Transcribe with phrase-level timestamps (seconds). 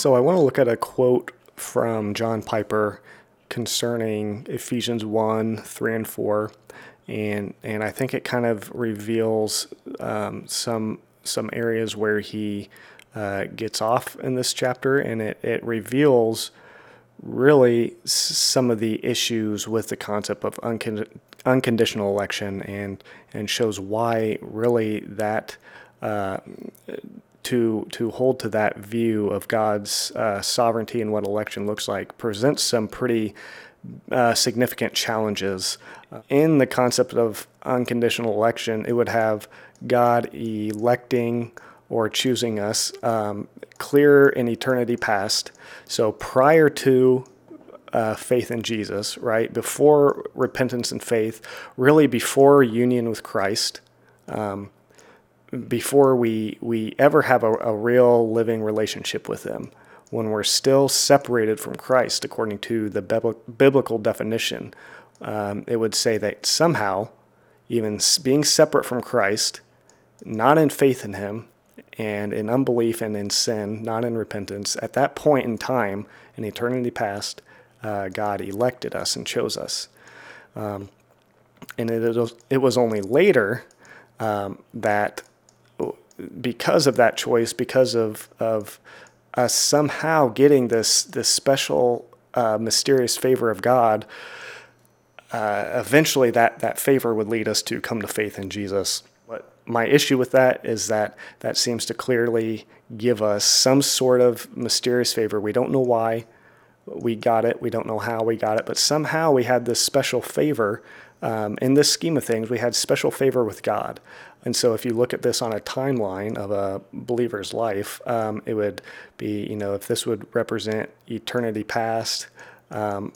[0.00, 3.02] So I want to look at a quote from John Piper
[3.50, 6.52] concerning Ephesians 1 3 and 4.
[7.06, 9.66] And, and I think it kind of reveals
[9.98, 12.70] um, some, some areas where he
[13.14, 16.50] uh, gets off in this chapter, and it, it reveals
[17.22, 23.78] really some of the issues with the concept of uncond- unconditional election and, and shows
[23.78, 25.58] why really that.
[26.00, 26.38] Uh,
[27.44, 32.16] to to hold to that view of God's uh, sovereignty and what election looks like
[32.18, 33.34] presents some pretty
[34.10, 35.78] uh, significant challenges.
[36.28, 39.48] In the concept of unconditional election, it would have
[39.86, 41.52] God electing
[41.88, 43.48] or choosing us um,
[43.78, 45.52] clear in eternity past.
[45.86, 47.24] So prior to
[47.92, 49.52] uh, faith in Jesus, right?
[49.52, 51.40] Before repentance and faith,
[51.76, 53.80] really before union with Christ.
[54.28, 54.70] Um,
[55.68, 59.70] before we, we ever have a, a real living relationship with them
[60.10, 64.74] when we're still separated from Christ, according to the biblical definition,
[65.20, 67.08] um, it would say that somehow,
[67.68, 69.60] even being separate from Christ,
[70.24, 71.46] not in faith in Him,
[71.96, 76.44] and in unbelief and in sin, not in repentance, at that point in time, in
[76.44, 77.40] eternity past,
[77.82, 79.88] uh, God elected us and chose us.
[80.56, 80.88] Um,
[81.78, 83.64] and it it was only later
[84.18, 85.22] um, that
[86.40, 88.78] because of that choice, because of of
[89.34, 94.06] us somehow getting this this special uh, mysterious favor of God,
[95.32, 99.02] uh, eventually that that favor would lead us to come to faith in Jesus.
[99.28, 104.20] But my issue with that is that that seems to clearly give us some sort
[104.20, 105.40] of mysterious favor.
[105.40, 106.26] We don't know why
[106.86, 107.60] we got it.
[107.62, 110.82] We don't know how we got it, but somehow we had this special favor.
[111.22, 114.00] Um, in this scheme of things, we had special favor with God.
[114.44, 118.42] And so, if you look at this on a timeline of a believer's life, um,
[118.46, 118.80] it would
[119.18, 122.28] be, you know, if this would represent eternity past,
[122.70, 123.12] um,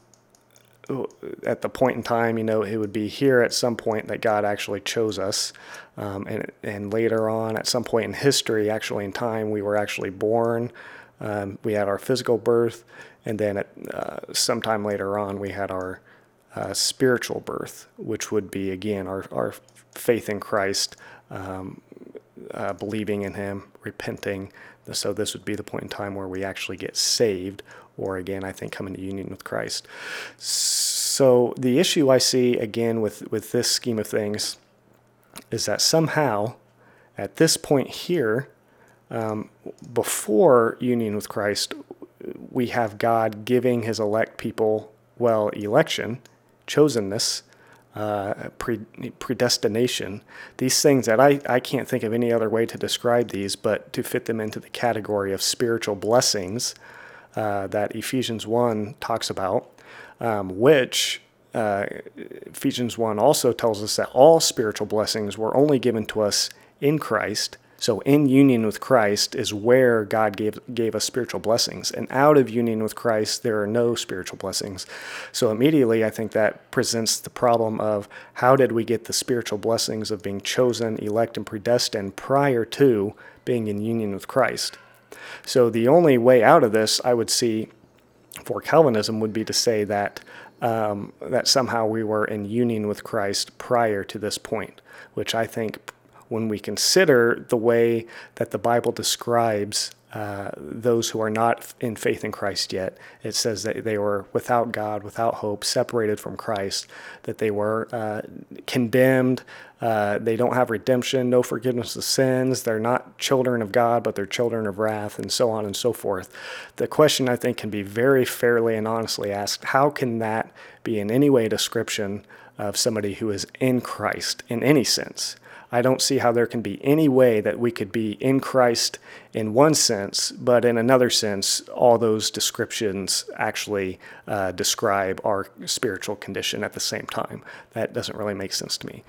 [1.45, 4.21] at the point in time, you know, it would be here at some point that
[4.21, 5.53] God actually chose us.
[5.97, 9.77] Um, and, and later on, at some point in history, actually in time, we were
[9.77, 10.71] actually born.
[11.21, 12.85] Um, we had our physical birth.
[13.25, 16.01] And then at uh, sometime later on, we had our
[16.57, 19.55] uh, spiritual birth, which would be, again, our, our
[19.93, 20.97] faith in Christ
[21.31, 21.81] um,
[22.53, 24.53] uh, believing in Him, repenting.
[24.93, 27.63] So this would be the point in time where we actually get saved,
[27.97, 29.87] or again, I think come into union with Christ.
[30.37, 34.59] So the issue I see again with with this scheme of things
[35.51, 36.55] is that somehow,
[37.17, 38.49] at this point here,
[39.11, 39.49] um,
[39.93, 41.75] before union with Christ,
[42.51, 46.21] we have God giving His elect people well election,
[46.67, 47.43] chosenness,
[47.95, 48.81] uh, pre-
[49.19, 50.23] predestination,
[50.57, 53.93] these things that I, I can't think of any other way to describe these, but
[53.93, 56.75] to fit them into the category of spiritual blessings
[57.37, 59.71] uh, that Ephesians 1 talks about,
[60.21, 61.21] um, which
[61.55, 61.87] uh,
[62.17, 66.51] Ephesians 1 also tells us that all spiritual blessings were only given to us
[66.81, 71.91] in Christ so, in union with Christ is where God gave, gave us spiritual blessings.
[71.91, 74.87] And out of union with Christ, there are no spiritual blessings.
[75.33, 79.59] So, immediately, I think that presents the problem of how did we get the spiritual
[79.59, 83.13] blessings of being chosen, elect, and predestined prior to
[83.45, 84.79] being in union with Christ?
[85.45, 87.69] So, the only way out of this, I would see
[88.47, 90.21] for Calvinism, would be to say that.
[90.63, 94.81] Um, that somehow we were in union with Christ prior to this point,
[95.13, 95.93] which I think
[96.35, 101.97] when we consider the way that the Bible describes uh, those who are not in
[101.97, 102.97] faith in Christ yet.
[103.25, 106.87] It says that they were without God, without hope, separated from Christ,
[107.25, 108.23] that they were uh,
[108.67, 109.43] condemned.
[109.81, 112.63] Uh, they don't have redemption, no forgiveness of sins.
[112.63, 115.93] They're not children of God, but they're children of wrath, and so on and so
[115.93, 116.33] forth.
[116.77, 120.53] The question, I think, can be very fairly and honestly asked how can that
[120.85, 122.25] be in any way a description
[122.57, 125.35] of somebody who is in Christ in any sense?
[125.75, 129.01] I don't see how there can be any way that we could be in Christ
[129.33, 133.99] in one sense, but in another sense, all those descriptions actually
[134.29, 137.43] uh, describe our spiritual condition at the same time.
[137.73, 139.03] That doesn't really make sense to me.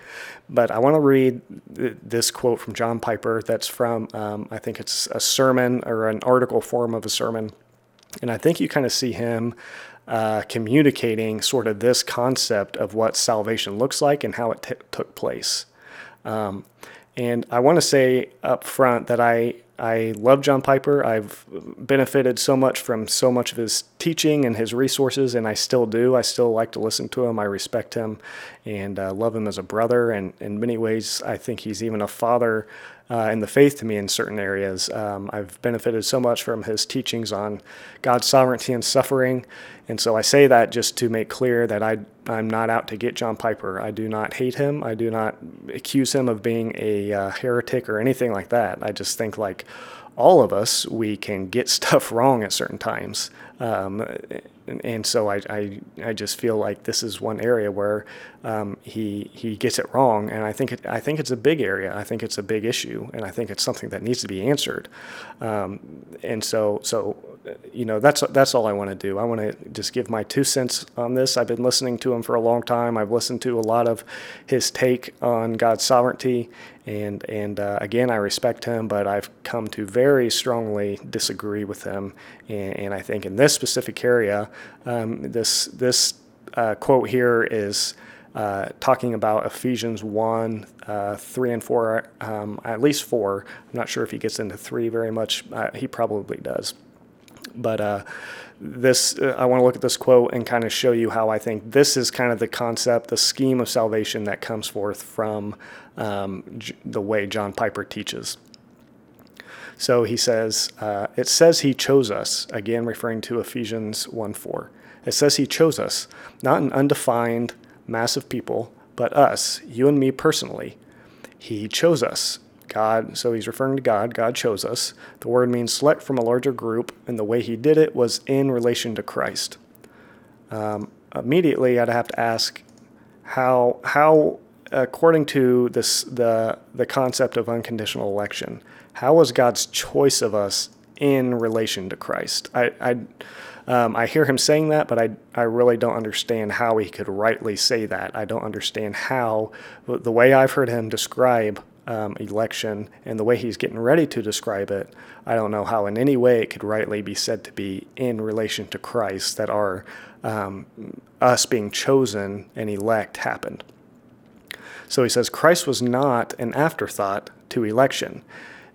[0.50, 1.42] But I want to read
[1.76, 6.10] th- this quote from John Piper that's from, um, I think it's a sermon or
[6.10, 7.52] an article form of a sermon.
[8.24, 9.54] And I think you kind of see him
[10.08, 14.74] uh, communicating sort of this concept of what salvation looks like and how it t-
[14.90, 15.68] took place.
[16.26, 16.66] Um,
[17.18, 21.06] and I want to say up front that I I love John Piper.
[21.06, 21.46] I've
[21.78, 25.86] benefited so much from so much of his teaching and his resources, and I still
[25.86, 26.16] do.
[26.16, 27.40] I still like to listen to him.
[27.40, 28.20] I respect him
[28.66, 30.12] and uh, love him as a brother.
[30.12, 32.68] And in many ways, I think he's even a father
[33.10, 34.90] uh, in the faith to me in certain areas.
[34.90, 37.62] Um, I've benefited so much from his teachings on
[38.02, 39.46] God's sovereignty and suffering.
[39.88, 42.98] And so I say that just to make clear that I, I'm not out to
[42.98, 43.80] get John Piper.
[43.80, 44.84] I do not hate him.
[44.84, 45.36] I do not
[45.74, 48.80] accuse him of being a uh, heretic or anything like that.
[48.82, 49.66] I just think, like
[50.16, 53.30] all of us, we can get stuff wrong at certain times.
[53.60, 54.06] Um,
[54.84, 58.06] and, so I, I, I, just feel like this is one area where
[58.46, 61.62] um, he he gets it wrong, and I think it, I think it's a big
[61.62, 61.98] area.
[61.98, 64.48] I think it's a big issue, and I think it's something that needs to be
[64.48, 64.88] answered.
[65.42, 65.80] Um,
[66.22, 67.18] and so so
[67.74, 69.18] you know that's that's all I want to do.
[69.18, 71.38] I want to just give my two cents on this.
[71.38, 72.98] I've been listening to him for a long time.
[72.98, 74.04] I've listened to a lot of
[74.46, 76.52] his take on God's sovereignty,
[76.86, 81.84] and and uh, again, I respect him, but I've come to very strongly disagree with
[81.84, 82.14] him.
[82.48, 84.52] And, and I think in this specific area,
[84.86, 86.14] um, this this
[86.54, 87.96] uh, quote here is.
[88.36, 93.46] Uh, talking about Ephesians 1, uh, 3 and 4, um, at least 4.
[93.48, 95.46] I'm not sure if he gets into 3 very much.
[95.54, 96.74] Uh, he probably does.
[97.56, 98.04] But uh,
[98.60, 101.30] this, uh, I want to look at this quote and kind of show you how
[101.30, 105.02] I think this is kind of the concept, the scheme of salvation that comes forth
[105.02, 105.56] from
[105.96, 108.38] um, j- the way John Piper teaches.
[109.78, 114.72] So he says, uh, it says he chose us, again referring to Ephesians 1 4.
[115.06, 116.08] It says he chose us,
[116.42, 117.54] not an undefined
[117.88, 120.78] mass of people, but us, you and me personally.
[121.38, 124.14] He chose us God, so he's referring to God.
[124.14, 124.94] God chose us.
[125.22, 128.22] The word means select from a larger group, and the way he did it was
[128.28, 129.58] in relation to Christ.
[130.52, 132.62] Um, immediately, I'd have to ask
[133.24, 134.40] how, how
[134.72, 138.62] according to this, the, the concept of unconditional election,
[138.94, 142.50] how was God's choice of us in relation to Christ?
[142.54, 142.98] I, I,
[143.68, 147.08] um, I hear him saying that, but I, I really don't understand how he could
[147.08, 148.16] rightly say that.
[148.16, 149.52] I don't understand how,
[149.88, 154.22] the way I've heard him describe um, election and the way he's getting ready to
[154.22, 154.94] describe it,
[155.26, 158.22] I don't know how in any way it could rightly be said to be in
[158.22, 159.84] relation to Christ that our
[160.24, 160.66] um,
[161.22, 163.64] us being chosen and elect happened.
[164.88, 168.24] So he says Christ was not an afterthought to election.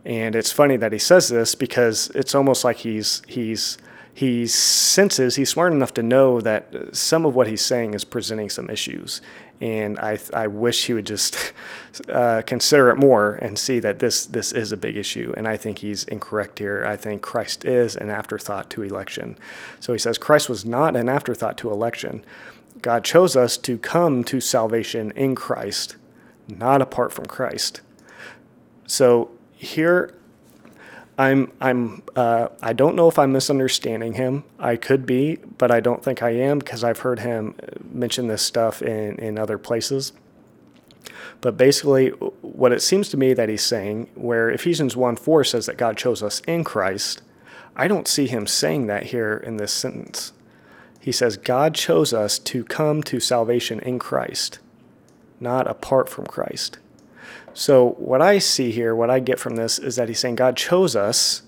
[0.05, 3.79] And it's funny that he says this because it's almost like he's he's
[4.13, 8.51] he senses he's smart enough to know that some of what he's saying is presenting
[8.51, 9.21] some issues
[9.61, 11.53] and I, I wish he would just
[12.09, 15.35] uh, consider it more and see that this this is a big issue.
[15.37, 16.85] And I think he's incorrect here.
[16.87, 19.37] I think Christ is an afterthought to election.
[19.79, 22.25] So he says Christ was not an afterthought to election.
[22.81, 25.97] God chose us to come to salvation in Christ,
[26.49, 27.83] not apart from Christ.
[28.87, 30.15] So here
[31.21, 34.43] I'm I'm uh, I don't know if I'm misunderstanding him.
[34.59, 38.41] I could be, but I don't think I am because I've heard him mention this
[38.41, 40.15] stuff in in other places.
[41.43, 45.67] But basically, what it seems to me that he's saying, where Ephesians 1 4 says
[45.67, 47.21] that God chose us in Christ,
[47.77, 50.33] I don't see him saying that here in this sentence.
[51.01, 54.59] He says, God chose us to come to salvation in Christ,
[55.39, 56.79] not apart from Christ.
[57.53, 60.57] So, what I see here, what I get from this, is that he's saying God
[60.57, 61.43] chose us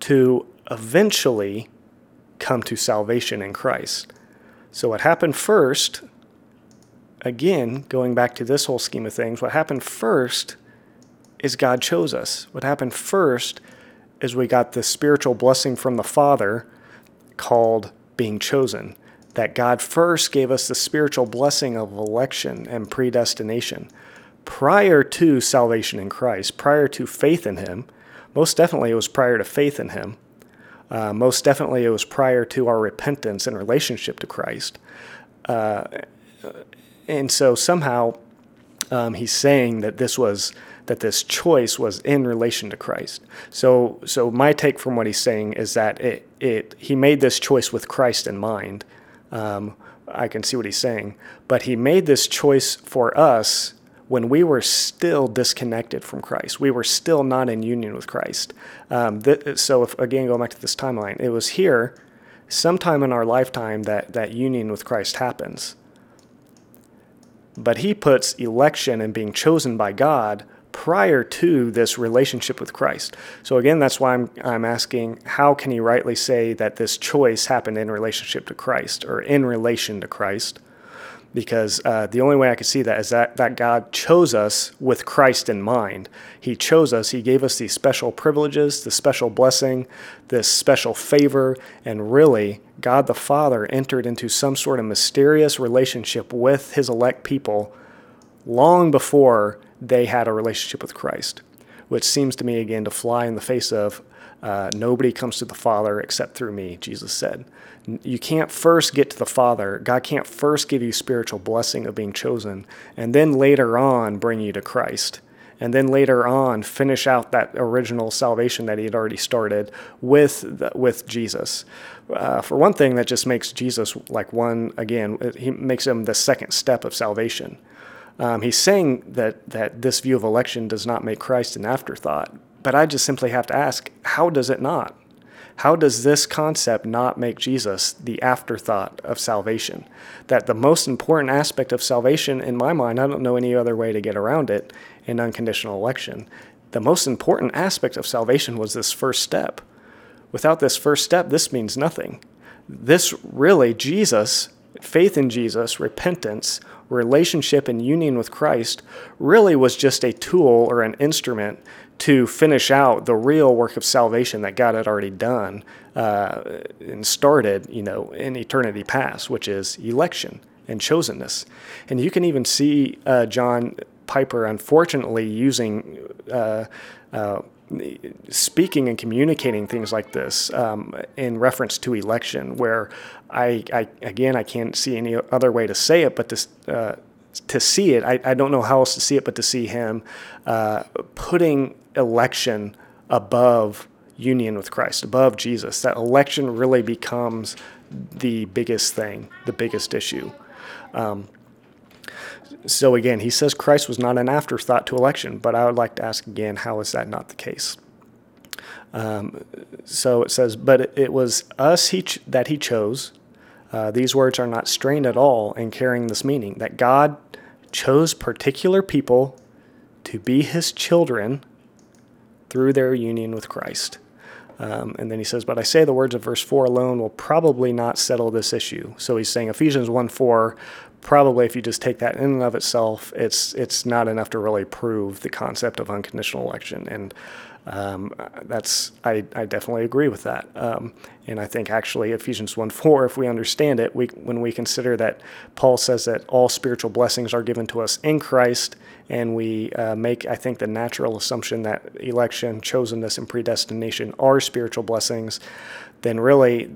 [0.00, 1.68] to eventually
[2.38, 4.12] come to salvation in Christ.
[4.70, 6.02] So, what happened first,
[7.22, 10.56] again, going back to this whole scheme of things, what happened first
[11.40, 12.46] is God chose us.
[12.52, 13.60] What happened first
[14.20, 16.66] is we got the spiritual blessing from the Father
[17.36, 18.96] called being chosen.
[19.34, 23.88] That God first gave us the spiritual blessing of election and predestination
[24.48, 27.84] prior to salvation in Christ, prior to faith in Him.
[28.34, 30.16] Most definitely, it was prior to faith in Him.
[30.90, 34.78] Uh, most definitely, it was prior to our repentance and relationship to Christ.
[35.44, 35.84] Uh,
[37.06, 38.16] and so somehow,
[38.90, 40.54] um, he's saying that this was
[40.86, 43.20] that this choice was in relation to Christ.
[43.50, 47.38] So, so my take from what he's saying is that it, it he made this
[47.38, 48.86] choice with Christ in mind.
[49.30, 49.76] Um,
[50.08, 51.16] I can see what he's saying,
[51.48, 53.74] but he made this choice for us
[54.08, 56.58] when we were still disconnected from Christ.
[56.58, 58.54] We were still not in union with Christ.
[58.90, 61.94] Um, th- so, if, again, going back to this timeline, it was here,
[62.48, 65.76] sometime in our lifetime, that that union with Christ happens.
[67.56, 73.16] But he puts election and being chosen by God prior to this relationship with Christ.
[73.42, 77.46] So again, that's why I'm, I'm asking how can he rightly say that this choice
[77.46, 80.60] happened in relationship to Christ or in relation to Christ?
[81.34, 84.72] Because uh, the only way I could see that is that, that God chose us
[84.80, 86.08] with Christ in mind.
[86.40, 89.86] He chose us, He gave us these special privileges, the special blessing,
[90.28, 96.32] this special favor, and really, God the Father entered into some sort of mysterious relationship
[96.32, 97.72] with His elect people
[98.46, 101.42] long before they had a relationship with Christ.
[101.88, 104.02] which seems to me again to fly in the face of
[104.42, 107.44] uh, nobody comes to the Father except through me, Jesus said.
[108.02, 109.78] You can't first get to the Father.
[109.78, 112.66] God can't first give you spiritual blessing of being chosen
[112.96, 115.20] and then later on bring you to Christ.
[115.60, 120.42] And then later on, finish out that original salvation that he had already started with
[120.42, 121.64] the, with Jesus.
[122.12, 125.18] Uh, for one thing, that just makes Jesus like one again.
[125.36, 127.58] He makes him the second step of salvation.
[128.20, 132.34] Um, he's saying that that this view of election does not make Christ an afterthought,
[132.68, 134.94] but I just simply have to ask, how does it not?
[135.56, 139.86] How does this concept not make Jesus the afterthought of salvation?
[140.26, 143.74] That the most important aspect of salvation, in my mind, I don't know any other
[143.74, 144.70] way to get around it
[145.06, 146.28] in unconditional election.
[146.72, 149.62] The most important aspect of salvation was this first step.
[150.30, 152.22] Without this first step, this means nothing.
[152.68, 154.50] This really, Jesus,
[154.82, 156.60] faith in Jesus, repentance,
[156.90, 158.82] relationship and union with Christ
[159.18, 161.60] really was just a tool or an instrument
[161.98, 165.64] to finish out the real work of salvation that God had already done
[165.96, 171.44] uh, and started, you know, in eternity past, which is election and chosenness.
[171.88, 173.76] And you can even see uh, John
[174.06, 175.98] Piper, unfortunately, using.
[176.30, 176.64] Uh,
[177.12, 177.42] uh
[178.30, 182.88] speaking and communicating things like this um, in reference to election, where
[183.28, 186.96] I, I, again I can't see any other way to say it, but to uh,
[187.46, 189.66] to see it, I, I don't know how else to see it, but to see
[189.66, 190.02] him
[190.46, 192.76] uh, putting election
[193.10, 195.80] above union with Christ, above Jesus.
[195.82, 197.56] That election really becomes
[197.90, 200.32] the biggest thing, the biggest issue.
[200.92, 201.28] Um,
[202.66, 205.94] so again, he says Christ was not an afterthought to election, but I would like
[205.96, 207.76] to ask again, how is that not the case?
[208.92, 209.44] Um,
[209.84, 213.12] so it says, but it, was us he ch- that he chose.
[213.70, 217.16] Uh, these words are not strained at all in carrying this meaning that God
[217.70, 219.38] chose particular people
[220.04, 221.44] to be his children
[222.50, 223.98] through their union with Christ.
[224.58, 227.10] Um, and then he says, But I say the words of verse 4 alone will
[227.10, 228.94] probably not settle this issue.
[228.96, 230.56] So he's saying Ephesians 1 4,
[231.00, 234.38] probably if you just take that in and of itself, it's, it's not enough to
[234.38, 236.86] really prove the concept of unconditional election.
[236.88, 237.14] And
[237.68, 238.14] um,
[238.44, 240.48] that's I, I definitely agree with that.
[240.54, 240.94] Um,
[241.26, 244.96] and I think actually Ephesians 1 4, if we understand it, we, when we consider
[244.96, 245.20] that
[245.54, 248.76] Paul says that all spiritual blessings are given to us in Christ,
[249.10, 254.40] and we uh, make, I think, the natural assumption that election, chosenness, and predestination are
[254.40, 255.38] spiritual blessings,
[256.02, 256.70] then really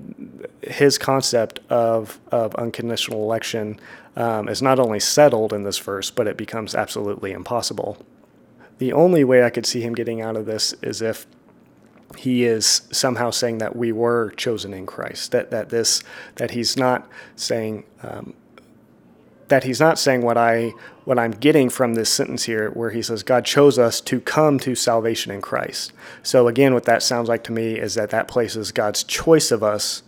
[0.61, 3.79] his concept of, of unconditional election
[4.15, 7.97] um, is not only settled in this verse, but it becomes absolutely impossible.
[8.77, 11.25] The only way I could see him getting out of this is if
[12.17, 15.31] he is somehow saying that we were chosen in Christ.
[15.31, 16.03] That that this
[16.35, 18.33] that he's not saying um,
[19.47, 20.73] that he's not saying what I
[21.05, 24.59] what I'm getting from this sentence here, where he says God chose us to come
[24.59, 25.91] to salvation in Christ.
[26.21, 29.63] So again, what that sounds like to me is that that places God's choice of
[29.63, 30.03] us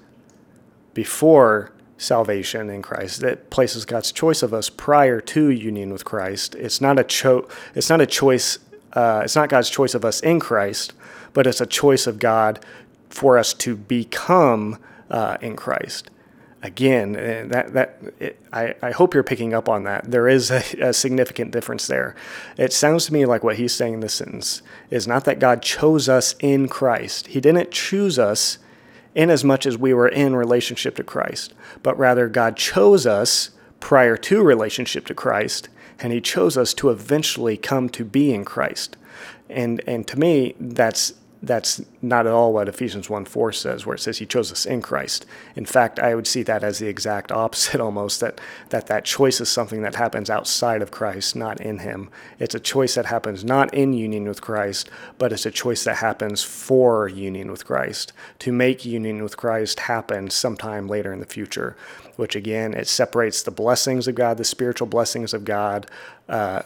[0.94, 3.22] before salvation in Christ.
[3.22, 6.56] That places God's choice of us prior to union with Christ.
[6.56, 8.60] It's not a cho- It's not a choice
[8.94, 10.94] uh, it's not God's choice of us in Christ,
[11.34, 12.63] but it's a choice of God
[13.10, 14.80] for us to become
[15.12, 16.10] uh, in Christ.
[16.65, 20.10] Again, uh, that that it, I, I hope you're picking up on that.
[20.10, 22.15] There is a, a significant difference there.
[22.57, 25.62] It sounds to me like what he's saying in this sentence is not that God
[25.62, 27.27] chose us in Christ.
[27.27, 28.57] He didn't choose us
[29.13, 31.53] in as much as we were in relationship to Christ,
[31.84, 35.69] but rather God chose us prior to relationship to Christ
[36.00, 38.98] and he chose us to eventually come to be in Christ.
[39.50, 43.96] And and to me, that's that's not at all what Ephesians 1 4 says, where
[43.96, 45.25] it says he chose us in Christ.
[45.56, 48.39] In fact, I would see that as the exact opposite almost, that,
[48.70, 52.10] that that choice is something that happens outside of Christ, not in him.
[52.39, 55.98] It's a choice that happens not in union with Christ, but it's a choice that
[55.98, 61.25] happens for union with Christ, to make union with Christ happen sometime later in the
[61.25, 61.75] future
[62.15, 65.86] which again, it separates the blessings of God, the spiritual blessings of God,
[66.30, 66.62] uh,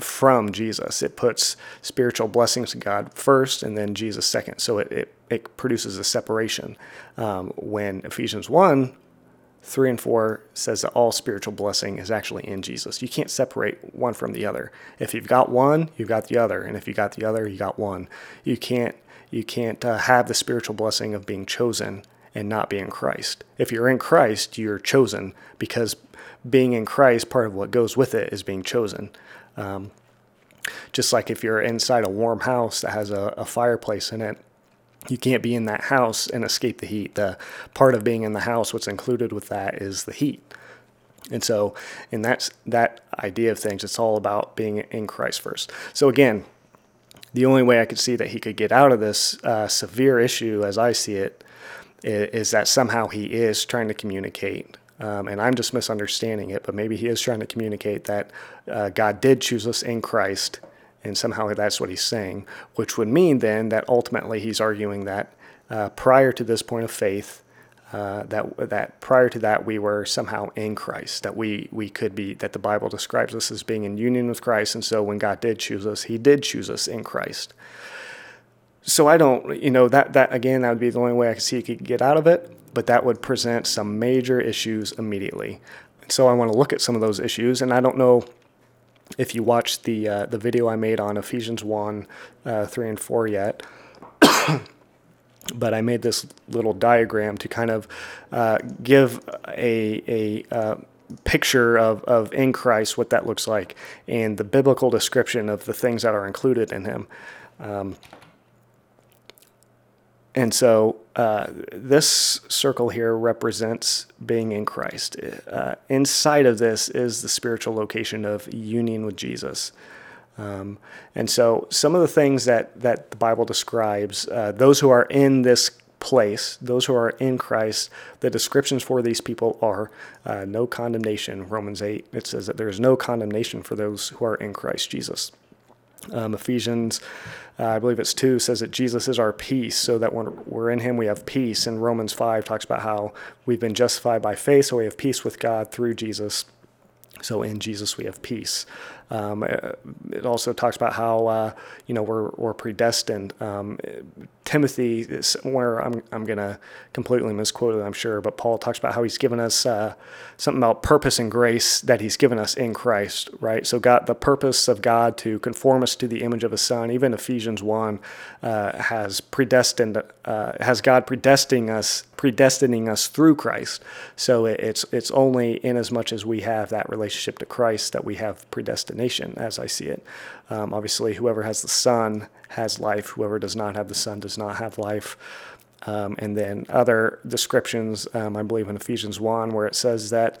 [0.00, 1.02] from Jesus.
[1.02, 4.58] It puts spiritual blessings to God first and then Jesus second.
[4.58, 6.76] So it, it, it produces a separation.
[7.16, 8.94] Um, when Ephesians 1
[9.64, 13.00] 3 and 4 says that all spiritual blessing is actually in Jesus.
[13.00, 14.72] You can't separate one from the other.
[14.98, 17.56] If you've got one, you've got the other, and if you got the other, you
[17.56, 18.08] got one.
[18.44, 18.96] You can't
[19.30, 22.02] you can't uh, have the spiritual blessing of being chosen
[22.34, 23.44] and not be in Christ.
[23.58, 25.96] If you're in Christ, you're chosen because
[26.48, 29.10] being in Christ, part of what goes with it is being chosen.
[29.56, 29.90] Um,
[30.92, 34.38] just like if you're inside a warm house that has a, a, fireplace in it,
[35.08, 37.16] you can't be in that house and escape the heat.
[37.16, 37.36] The
[37.74, 40.40] part of being in the house, what's included with that is the heat.
[41.30, 41.74] And so,
[42.10, 45.72] in that that idea of things, it's all about being in Christ first.
[45.92, 46.44] So again,
[47.34, 50.20] The only way I could see that he could get out of this uh, severe
[50.20, 51.42] issue, as I see it,
[52.02, 56.76] is, that somehow he is trying to communicate um, and I'm just misunderstanding it, but
[56.76, 58.30] maybe he is trying to communicate that
[58.70, 60.60] uh, God did choose us in Christ,
[61.02, 65.32] and somehow that's what he's saying, which would mean then that ultimately he's arguing that
[65.70, 67.42] uh, prior to this point of faith,
[67.92, 72.14] uh, that that prior to that we were somehow in Christ, that we we could
[72.14, 75.18] be that the Bible describes us as being in union with Christ, and so when
[75.18, 77.54] God did choose us, He did choose us in Christ.
[78.82, 81.34] So I don't, you know, that that again, that would be the only way I
[81.34, 84.92] could see he could get out of it but that would present some major issues
[84.92, 85.60] immediately.
[86.08, 88.24] So I want to look at some of those issues, and I don't know
[89.18, 92.06] if you watched the uh, the video I made on Ephesians one,
[92.44, 93.62] uh, three and four yet.
[95.54, 97.88] but I made this little diagram to kind of
[98.30, 100.76] uh, give a a uh,
[101.24, 103.76] picture of, of in Christ what that looks like
[104.08, 107.06] and the biblical description of the things that are included in Him.
[107.60, 107.96] Um,
[110.34, 115.16] and so uh, this circle here represents being in Christ.
[115.50, 119.72] Uh, inside of this is the spiritual location of union with Jesus.
[120.38, 120.78] Um,
[121.14, 125.04] and so some of the things that, that the Bible describes, uh, those who are
[125.04, 125.70] in this
[126.00, 129.90] place, those who are in Christ, the descriptions for these people are
[130.24, 131.46] uh, no condemnation.
[131.48, 134.90] Romans 8, it says that there is no condemnation for those who are in Christ
[134.90, 135.30] Jesus.
[136.12, 137.00] Um, Ephesians,
[137.58, 140.70] uh, I believe it's 2, says that Jesus is our peace, so that when we're
[140.70, 141.66] in Him, we have peace.
[141.66, 143.12] And Romans 5 talks about how
[143.46, 146.44] we've been justified by faith, so we have peace with God through Jesus.
[147.20, 148.66] So in Jesus we have peace.
[149.12, 149.72] Um, uh,
[150.10, 151.52] it also talks about how uh,
[151.86, 153.34] you know we're, we're predestined.
[153.40, 153.78] Um,
[154.44, 156.58] Timothy, is where I'm I'm gonna
[156.94, 159.94] completely misquote it, I'm sure, but Paul talks about how he's given us uh,
[160.38, 163.66] something about purpose and grace that he's given us in Christ, right?
[163.66, 166.90] So God, the purpose of God to conform us to the image of His Son.
[166.90, 168.00] Even Ephesians one
[168.42, 173.82] uh, has predestined, uh, has God predestining us, predestining us through Christ.
[174.16, 178.06] So it's it's only in as much as we have that relationship to Christ that
[178.06, 180.02] we have predestination nation, as I see it.
[180.50, 183.08] Um, obviously, whoever has the Son has life.
[183.10, 185.16] Whoever does not have the Son does not have life.
[185.84, 190.38] Um, and then other descriptions, um, I believe in Ephesians 1, where it says that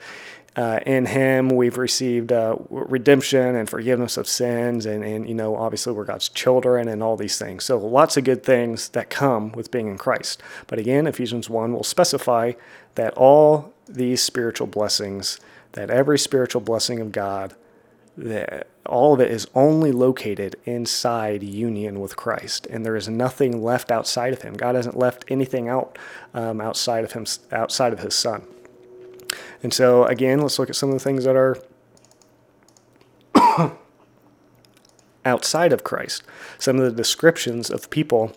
[0.54, 5.56] uh, in him we've received uh, redemption and forgiveness of sins and, and you know
[5.56, 9.50] obviously we're god's children and all these things so lots of good things that come
[9.52, 12.52] with being in christ but again ephesians 1 will specify
[12.96, 15.40] that all these spiritual blessings
[15.72, 17.54] that every spiritual blessing of god
[18.16, 23.62] that all of it is only located inside union with Christ, and there is nothing
[23.62, 24.54] left outside of Him.
[24.54, 25.98] God hasn't left anything out
[26.34, 28.46] um, outside of Him, outside of His Son.
[29.62, 31.56] And so, again, let's look at some of the things that are
[35.24, 36.24] outside of Christ.
[36.58, 38.32] Some of the descriptions of people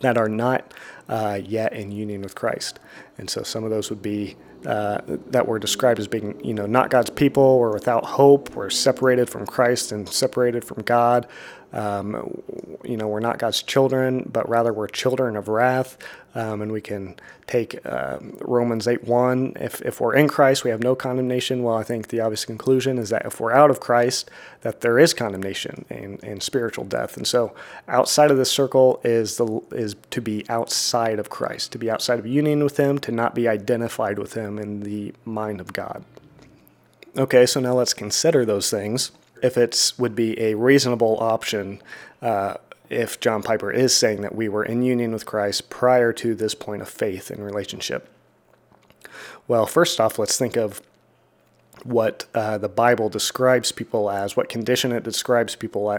[0.00, 0.74] that are not
[1.08, 2.80] uh, yet in union with Christ.
[3.16, 6.66] And so, some of those would be uh, that were described as being, you know,
[6.66, 8.54] not God's people or without hope.
[8.54, 11.26] We're separated from Christ and separated from God.
[11.72, 12.42] Um,
[12.84, 15.96] you know, we're not God's children, but rather we're children of wrath.
[16.34, 19.54] Um, and we can take uh, Romans 8 1.
[19.60, 21.62] If, if we're in Christ, we have no condemnation.
[21.62, 24.30] Well, I think the obvious conclusion is that if we're out of Christ,
[24.62, 27.18] that there is condemnation and, and spiritual death.
[27.18, 27.54] And so
[27.86, 32.18] outside of this circle is, the, is to be outside of Christ, to be outside
[32.18, 36.02] of union with Him, to not be identified with Him in the mind of God.
[37.14, 41.82] Okay, so now let's consider those things if it would be a reasonable option
[42.20, 42.54] uh,
[42.88, 46.54] if John Piper is saying that we were in union with Christ prior to this
[46.54, 48.08] point of faith and relationship.
[49.48, 50.82] Well, first off, let's think of
[51.84, 55.98] what uh, the Bible describes people as, what condition it describes people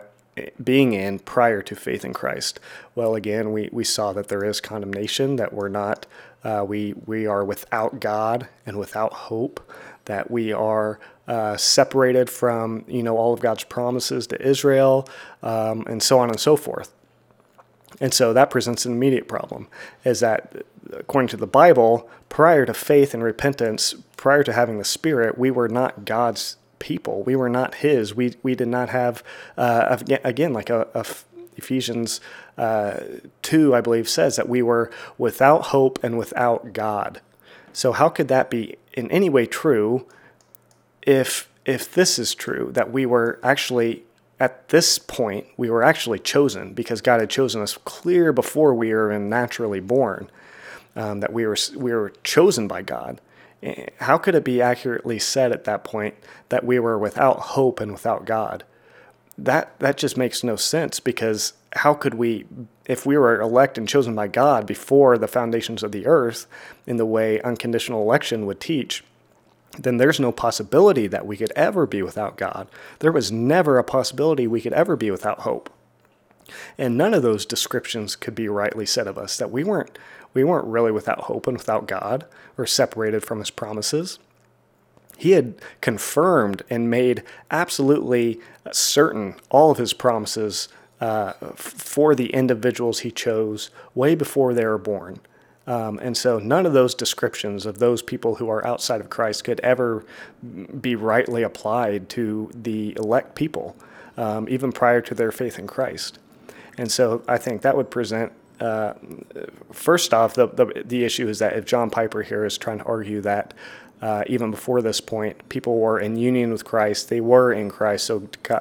[0.64, 2.60] being in prior to faith in Christ.
[2.96, 6.06] Well, again, we, we saw that there is condemnation, that we're not,
[6.44, 9.72] uh, we, we are without God and without hope,
[10.06, 15.08] that we are uh, separated from you know all of God's promises to Israel,
[15.42, 16.94] um, and so on and so forth.
[18.02, 19.68] And so that presents an immediate problem,
[20.04, 24.84] is that according to the Bible, prior to faith and repentance, prior to having the
[24.84, 27.24] Spirit, we were not God's people.
[27.24, 28.14] We were not His.
[28.14, 29.24] We we did not have
[29.58, 31.06] uh, again like a, a
[31.56, 32.20] Ephesians
[32.58, 33.00] uh,
[33.42, 37.22] two, I believe, says that we were without hope and without God.
[37.72, 40.06] So how could that be in any way true?
[41.06, 44.04] if if this is true that we were actually
[44.40, 48.94] at this point we were actually chosen because God had chosen us clear before we
[48.94, 50.30] were naturally born
[50.96, 53.20] um, that we were we were chosen by God.
[53.62, 56.16] Eh, how could it be accurately said at that point
[56.50, 58.64] that we were without hope and without God?
[59.38, 62.46] that that just makes no sense because how could we
[62.86, 66.48] if we were elect and chosen by God before the foundations of the earth
[66.86, 69.04] in the way unconditional election would teach
[69.78, 72.68] then there's no possibility that we could ever be without God.
[73.00, 75.70] There was never a possibility we could ever be without hope.
[76.78, 79.98] And none of those descriptions could be rightly said of us that we weren't
[80.34, 82.26] we weren't really without hope and without God
[82.58, 84.18] or separated from his promises.
[85.16, 88.40] He had confirmed and made absolutely
[88.72, 90.70] certain all of his promises
[91.04, 95.20] uh, for the individuals he chose way before they were born.
[95.68, 99.44] Um, and so none of those descriptions of those people who are outside of Christ
[99.44, 100.06] could ever
[100.80, 103.76] be rightly applied to the elect people,
[104.16, 106.20] um, even prior to their faith in Christ.
[106.78, 108.94] And so I think that would present, uh,
[109.74, 112.86] first off, the, the, the, issue is that if John Piper here is trying to
[112.86, 113.54] argue that
[114.02, 118.06] uh, even before this point, people were in union with Christ, they were in Christ,
[118.06, 118.20] so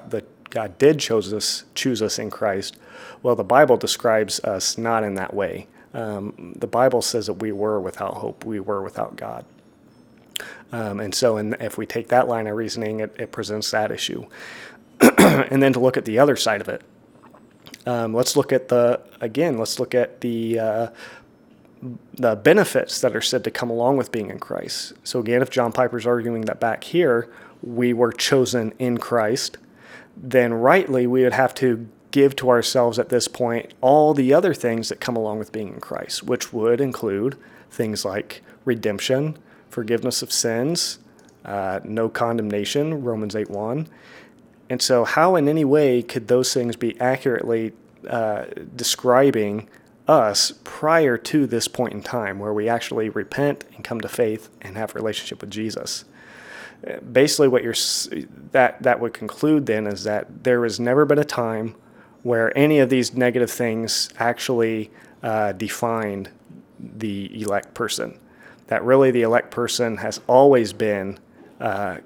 [0.09, 2.77] the, God did choose us, choose us in Christ.
[3.23, 5.67] Well, the Bible describes us not in that way.
[5.95, 9.47] Um, the Bible says that we were without hope, we were without God.
[10.71, 13.91] Um, and so, in, if we take that line of reasoning, it, it presents that
[13.91, 14.27] issue.
[15.01, 16.83] and then to look at the other side of it,
[17.87, 19.57] um, let's look at the again.
[19.57, 20.89] Let's look at the uh,
[22.13, 24.93] the benefits that are said to come along with being in Christ.
[25.03, 27.31] So again, if John Piper's arguing that back here
[27.63, 29.57] we were chosen in Christ,
[30.23, 34.55] then rightly we would have to give to ourselves at this point all the other
[34.55, 37.37] things that come along with being in Christ, which would include
[37.71, 39.37] things like redemption,
[39.69, 40.99] forgiveness of sins,
[41.45, 43.89] uh, no condemnation, Romans 8 1.
[44.71, 47.73] And so, how in any way could those things be accurately
[48.09, 48.45] uh,
[48.77, 49.69] describing
[50.07, 54.49] us prior to this point in time where we actually repent and come to faith
[54.61, 56.05] and have a relationship with Jesus?
[57.13, 57.75] Basically, what you're
[58.51, 61.77] that that would conclude then is that there has never been a time
[62.23, 64.91] where any of these negative things actually
[65.23, 66.31] uh, defined
[66.79, 68.19] the elect person.
[68.67, 71.19] That really the elect person has always been
[71.61, 71.99] uh,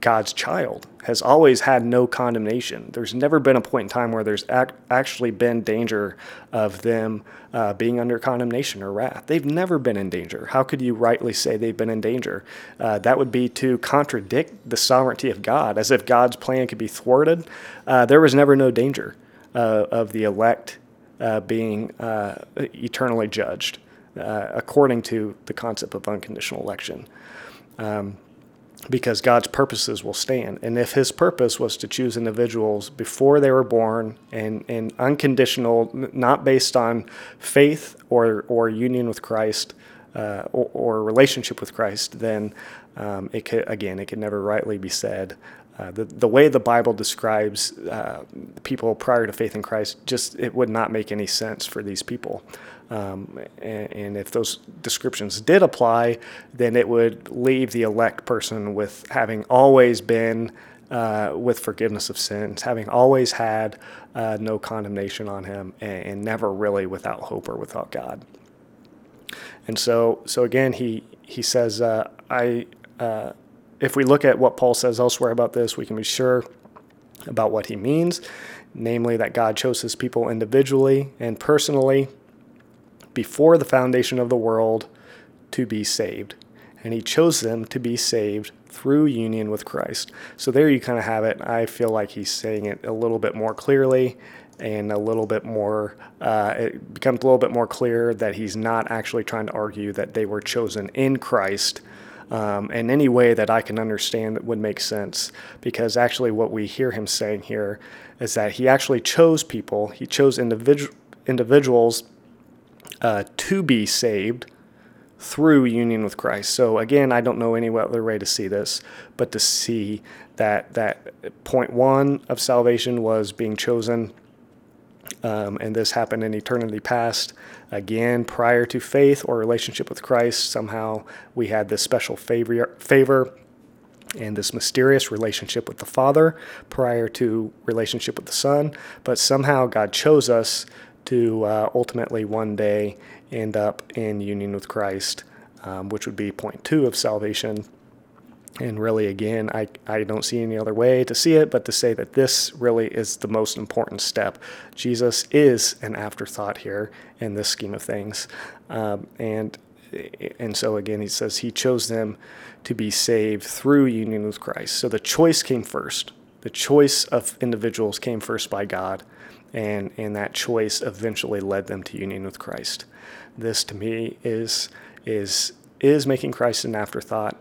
[0.00, 2.90] God's child, has always had no condemnation.
[2.92, 6.16] There's never been a point in time where there's ac- actually been danger
[6.52, 9.24] of them uh, being under condemnation or wrath.
[9.26, 10.46] They've never been in danger.
[10.50, 12.44] How could you rightly say they've been in danger?
[12.78, 16.78] Uh, that would be to contradict the sovereignty of God, as if God's plan could
[16.78, 17.46] be thwarted.
[17.86, 19.16] Uh, there was never no danger
[19.54, 20.78] uh, of the elect
[21.20, 23.78] uh, being uh, eternally judged
[24.16, 27.06] according to the concept of unconditional election.
[27.78, 28.16] Um,
[28.90, 30.58] because God's purposes will stand.
[30.62, 35.90] And if his purpose was to choose individuals before they were born and, and unconditional,
[36.12, 39.74] not based on faith or, or union with Christ
[40.14, 42.54] uh, or, or, relationship with Christ, then
[42.96, 45.36] um, it could, again, it could never rightly be said.
[45.78, 48.24] Uh, the, the way the Bible describes uh,
[48.64, 52.02] people prior to faith in Christ, just it would not make any sense for these
[52.02, 52.42] people.
[52.90, 56.18] Um, and, and, if those descriptions did apply,
[56.54, 60.52] then it would leave the elect person with having always been
[60.90, 63.78] uh, with forgiveness of sins, having always had
[64.14, 68.24] uh, no condemnation on him, and, and, never really without hope or without God.
[69.66, 72.66] And so, so again, he he says, uh, I.
[73.80, 76.44] If we look at what Paul says elsewhere about this, we can be sure
[77.26, 78.20] about what he means,
[78.74, 82.08] namely that God chose his people individually and personally
[83.14, 84.88] before the foundation of the world
[85.52, 86.34] to be saved.
[86.84, 90.12] And he chose them to be saved through union with Christ.
[90.36, 91.40] So there you kind of have it.
[91.40, 94.16] I feel like he's saying it a little bit more clearly
[94.60, 98.56] and a little bit more, uh, it becomes a little bit more clear that he's
[98.56, 101.80] not actually trying to argue that they were chosen in Christ.
[102.30, 106.50] Um, in any way that I can understand that would make sense, because actually, what
[106.50, 107.80] we hear him saying here
[108.20, 110.94] is that he actually chose people, he chose individual,
[111.26, 112.02] individuals
[113.00, 114.44] uh, to be saved
[115.18, 116.50] through union with Christ.
[116.50, 118.80] So again, I don't know any other way to see this,
[119.16, 120.02] but to see
[120.36, 124.12] that that point one of salvation was being chosen,
[125.22, 127.32] um, and this happened in eternity past.
[127.70, 131.04] Again, prior to faith or relationship with Christ, somehow
[131.34, 133.34] we had this special favor, favor
[134.18, 136.36] and this mysterious relationship with the Father
[136.70, 138.72] prior to relationship with the Son.
[139.04, 140.64] But somehow God chose us
[141.06, 142.96] to uh, ultimately one day
[143.30, 145.24] end up in union with Christ,
[145.62, 147.64] um, which would be point two of salvation.
[148.60, 151.72] And really, again, I, I don't see any other way to see it but to
[151.72, 154.38] say that this really is the most important step.
[154.74, 158.26] Jesus is an afterthought here in this scheme of things.
[158.68, 159.56] Um, and
[160.38, 162.16] and so again, he says he chose them
[162.64, 164.76] to be saved through union with Christ.
[164.76, 166.12] So the choice came first.
[166.40, 169.02] the choice of individuals came first by God,
[169.52, 172.84] and, and that choice eventually led them to union with Christ.
[173.36, 174.68] This to me is
[175.06, 177.36] is is making Christ an afterthought,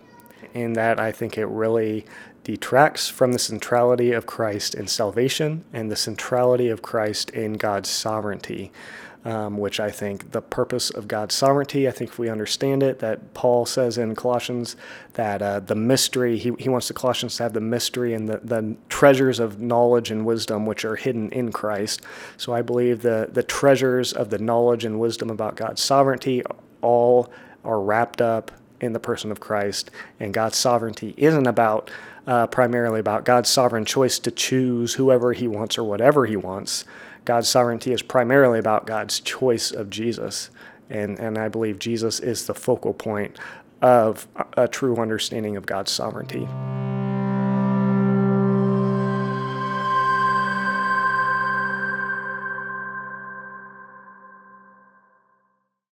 [0.57, 2.05] in that I think it really
[2.43, 7.89] detracts from the centrality of Christ in salvation and the centrality of Christ in God's
[7.89, 8.71] sovereignty
[9.27, 12.99] um, which I think the purpose of God's sovereignty, I think if we understand it,
[12.99, 14.77] that Paul says in Colossians
[15.13, 18.39] that uh, the mystery, he, he wants the Colossians to have the mystery and the,
[18.41, 22.01] the treasures of knowledge and wisdom which are hidden in Christ.
[22.37, 26.41] So I believe the, the treasures of the knowledge and wisdom about God's sovereignty
[26.81, 27.29] all
[27.65, 31.89] are wrapped up in the person of Christ, and God's sovereignty isn't about
[32.27, 36.83] uh, primarily about God's sovereign choice to choose whoever He wants or whatever He wants.
[37.25, 40.49] God's sovereignty is primarily about God's choice of Jesus.
[40.89, 43.37] And, and I believe Jesus is the focal point
[43.81, 46.47] of a true understanding of God's sovereignty.